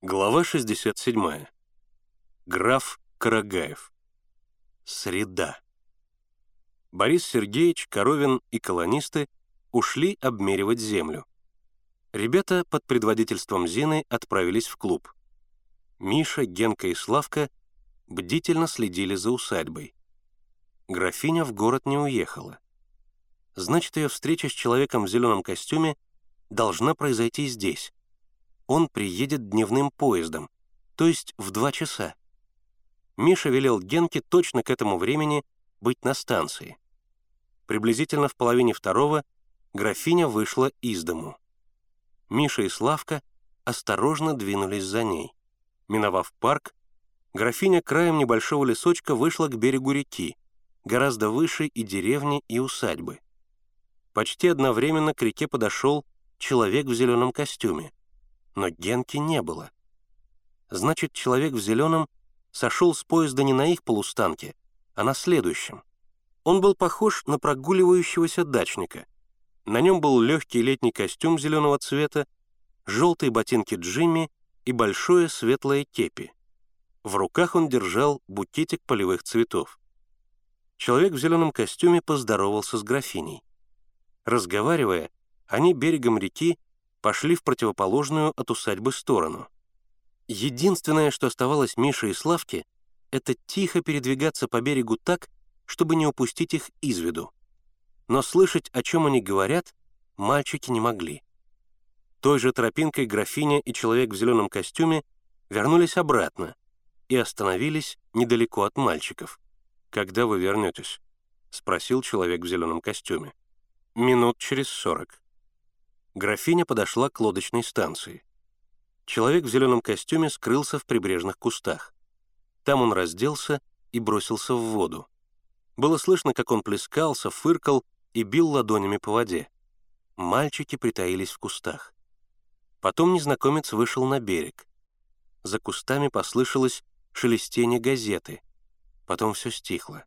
[0.00, 1.46] Глава 67.
[2.46, 3.92] Граф Карагаев.
[4.84, 5.58] Среда.
[6.92, 9.28] Борис Сергеевич, Коровин и колонисты
[9.72, 11.26] ушли обмеривать землю.
[12.12, 15.12] Ребята под предводительством Зины отправились в клуб.
[15.98, 17.50] Миша, Генка и Славка
[18.06, 19.96] бдительно следили за усадьбой.
[20.86, 22.60] Графиня в город не уехала.
[23.56, 25.96] Значит, ее встреча с человеком в зеленом костюме
[26.50, 27.92] должна произойти здесь
[28.68, 30.48] он приедет дневным поездом,
[30.94, 32.14] то есть в два часа.
[33.16, 35.42] Миша велел Генке точно к этому времени
[35.80, 36.76] быть на станции.
[37.66, 39.24] Приблизительно в половине второго
[39.72, 41.36] графиня вышла из дому.
[42.28, 43.22] Миша и Славка
[43.64, 45.32] осторожно двинулись за ней.
[45.88, 46.74] Миновав парк,
[47.32, 50.36] графиня краем небольшого лесочка вышла к берегу реки,
[50.84, 53.20] гораздо выше и деревни, и усадьбы.
[54.12, 56.04] Почти одновременно к реке подошел
[56.38, 57.92] человек в зеленом костюме
[58.58, 59.70] но Генки не было.
[60.68, 62.08] Значит, человек в зеленом
[62.50, 64.54] сошел с поезда не на их полустанке,
[64.94, 65.82] а на следующем.
[66.42, 69.06] Он был похож на прогуливающегося дачника.
[69.64, 72.26] На нем был легкий летний костюм зеленого цвета,
[72.84, 74.30] желтые ботинки Джимми
[74.64, 76.32] и большое светлое кепи.
[77.04, 79.78] В руках он держал букетик полевых цветов.
[80.76, 83.42] Человек в зеленом костюме поздоровался с графиней.
[84.24, 85.10] Разговаривая,
[85.46, 86.58] они берегом реки
[87.00, 89.48] пошли в противоположную от усадьбы сторону.
[90.26, 92.64] Единственное, что оставалось Мише и Славке,
[93.10, 95.28] это тихо передвигаться по берегу так,
[95.64, 97.32] чтобы не упустить их из виду.
[98.08, 99.74] Но слышать, о чем они говорят,
[100.16, 101.22] мальчики не могли.
[102.20, 105.04] Той же тропинкой графиня и человек в зеленом костюме
[105.48, 106.56] вернулись обратно
[107.08, 109.40] и остановились недалеко от мальчиков.
[109.90, 111.00] «Когда вы вернетесь?»—
[111.50, 113.32] спросил человек в зеленом костюме.
[113.94, 115.22] «Минут через сорок»,
[116.18, 118.24] Графиня подошла к лодочной станции.
[119.06, 121.94] Человек в зеленом костюме скрылся в прибрежных кустах.
[122.64, 125.06] Там он разделся и бросился в воду.
[125.76, 127.84] Было слышно, как он плескался, фыркал
[128.14, 129.48] и бил ладонями по воде.
[130.16, 131.94] Мальчики притаились в кустах.
[132.80, 134.66] Потом незнакомец вышел на берег.
[135.44, 138.42] За кустами послышалось шелестение газеты.
[139.06, 140.04] Потом все стихло.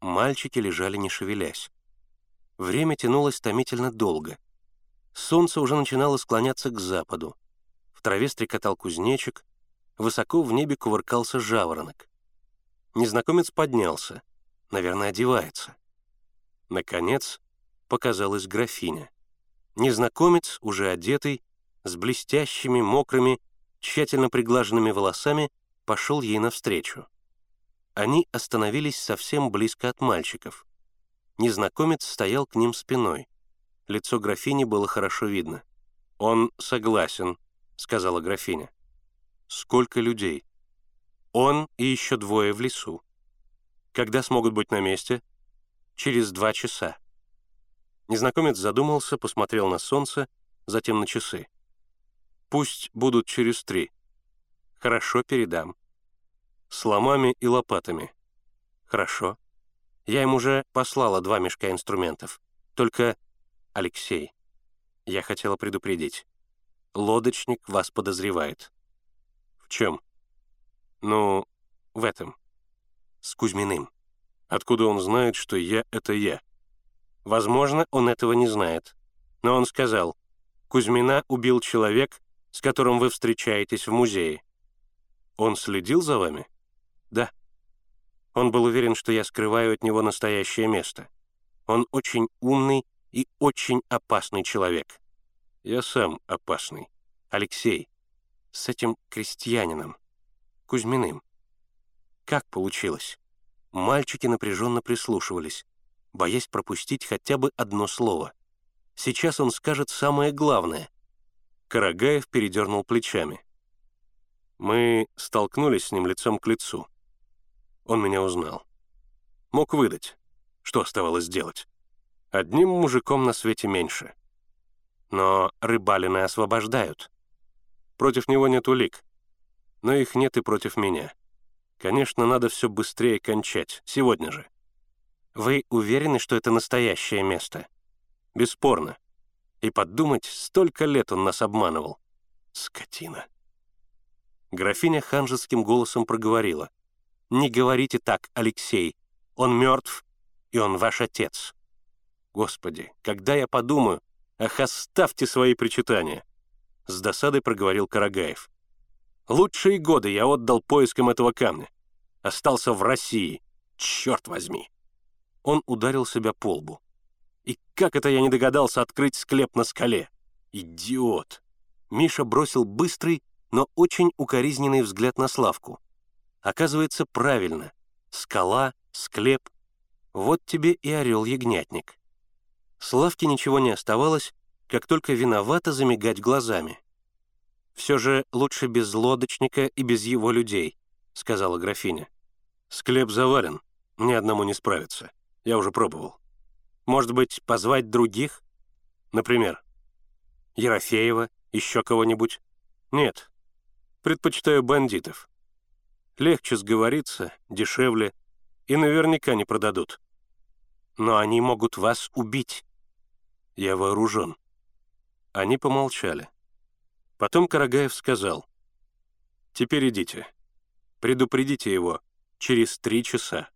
[0.00, 1.70] Мальчики лежали не шевелясь.
[2.56, 4.38] Время тянулось томительно долго—
[5.12, 7.36] Солнце уже начинало склоняться к западу.
[7.92, 9.44] В траве стрекотал кузнечик,
[9.98, 12.08] высоко в небе кувыркался жаворонок.
[12.94, 14.22] Незнакомец поднялся,
[14.70, 15.76] наверное, одевается.
[16.68, 17.40] Наконец
[17.88, 19.10] показалась графиня.
[19.76, 21.42] Незнакомец, уже одетый,
[21.84, 23.40] с блестящими, мокрыми,
[23.80, 25.50] тщательно приглаженными волосами,
[25.84, 27.06] пошел ей навстречу.
[27.94, 30.66] Они остановились совсем близко от мальчиков.
[31.38, 33.28] Незнакомец стоял к ним спиной.
[33.90, 35.64] Лицо графини было хорошо видно.
[36.18, 37.36] «Он согласен»,—
[37.76, 38.70] сказала графиня.
[39.48, 40.44] «Сколько людей?»
[41.32, 43.02] «Он и еще двое в лесу».
[43.90, 45.24] «Когда смогут быть на месте?»
[45.96, 46.98] «Через два часа».
[48.06, 50.28] Незнакомец задумался, посмотрел на солнце,
[50.66, 51.48] затем на часы.
[52.48, 53.90] «Пусть будут через три».
[54.78, 55.74] «Хорошо, передам».
[56.68, 58.14] «С ломами и лопатами».
[58.84, 59.36] «Хорошо».
[60.06, 62.40] Я им уже послала два мешка инструментов.
[62.76, 63.16] Только
[63.72, 64.32] Алексей,
[65.06, 66.26] я хотела предупредить.
[66.92, 68.72] Лодочник вас подозревает.
[69.58, 70.00] В чем?
[71.00, 71.46] Ну,
[71.94, 72.34] в этом.
[73.20, 73.88] С Кузьминым.
[74.48, 76.40] Откуда он знает, что я— это я?
[77.24, 78.96] Возможно, он этого не знает.
[79.42, 80.16] Но он сказал,
[80.66, 82.20] Кузьмина убил человек,
[82.50, 84.42] с которым вы встречаетесь в музее.
[85.36, 86.48] Он следил за вами?
[87.12, 87.30] Да.
[88.34, 91.08] Он был уверен, что я скрываю от него настоящее место.
[91.66, 95.00] Он очень умный и очень опасный человек.
[95.62, 96.88] Я сам опасный.
[97.28, 97.88] Алексей.
[98.52, 99.96] С этим крестьянином.
[100.66, 101.22] Кузьминым.
[102.24, 103.18] Как получилось?
[103.72, 105.64] Мальчики напряженно прислушивались,
[106.12, 108.32] боясь пропустить хотя бы одно слово.
[108.94, 110.90] Сейчас он скажет самое главное.
[111.68, 113.44] Карагаев передернул плечами.
[114.58, 116.86] Мы столкнулись с ним лицом к лицу.
[117.84, 118.66] Он меня узнал.
[119.52, 120.16] Мог выдать.
[120.62, 121.66] Что оставалось делать?
[122.30, 124.14] Одним мужиком на свете меньше.
[125.10, 127.10] Но Рыбалина освобождают.
[127.96, 129.04] Против него нет улик.
[129.82, 131.12] Но их нет и против меня.
[131.78, 134.46] Конечно, надо все быстрее кончать, сегодня же.
[135.34, 137.66] Вы уверены, что это настоящее место?
[138.34, 138.96] Бесспорно.
[139.60, 141.98] И подумать, столько лет он нас обманывал.
[142.52, 143.26] Скотина.
[144.52, 146.70] Графиня ханжеским голосом проговорила.
[147.28, 148.96] «Не говорите так, Алексей.
[149.36, 150.04] Он мертв,
[150.50, 151.54] и он ваш отец.
[152.40, 154.00] Господи, когда я подумаю,
[154.38, 156.24] ах, оставьте свои причитания!»
[156.86, 158.48] С досадой проговорил Карагаев.
[159.28, 161.68] Лучшие годы я отдал поискам этого камня.
[162.22, 163.42] Остался в России.
[163.76, 164.70] Черт возьми!»
[165.42, 166.80] Он ударил себя по лбу.
[167.44, 170.08] «И как это я не догадался открыть склеп на скале?
[170.50, 171.42] Идиот!»
[171.90, 175.78] Миша бросил быстрый, но очень укоризненный взгляд на Славку.
[176.40, 177.72] Оказывается, правильно.
[178.08, 179.50] Скала, склеп.
[180.14, 181.99] Вот тебе и орел-ягнятник.
[182.80, 184.34] Славке ничего не оставалось,
[184.66, 186.80] как только виновато замигать глазами.
[187.74, 190.76] «Все же лучше без лодочника и без его людей»,—
[191.12, 192.08] сказала графиня.
[192.68, 193.60] «Склеп завален,
[193.96, 195.12] ни одному не справиться.
[195.44, 196.16] Я уже пробовал.
[196.86, 198.42] Может быть, позвать других?
[199.12, 199.62] Например,
[200.56, 202.40] Ерофеева, еще кого-нибудь?
[202.90, 203.30] Нет,
[204.02, 205.28] предпочитаю бандитов.
[206.18, 208.12] Легче сговориться, дешевле,
[208.66, 210.00] и наверняка не продадут.
[210.96, 212.64] Но они могут вас убить.
[213.60, 214.36] Я вооружен».
[215.32, 216.30] Они помолчали.
[217.18, 218.46] Потом Карагаев сказал,
[219.52, 220.26] «Теперь идите.
[220.98, 222.00] Предупредите его
[222.38, 223.50] через три часа».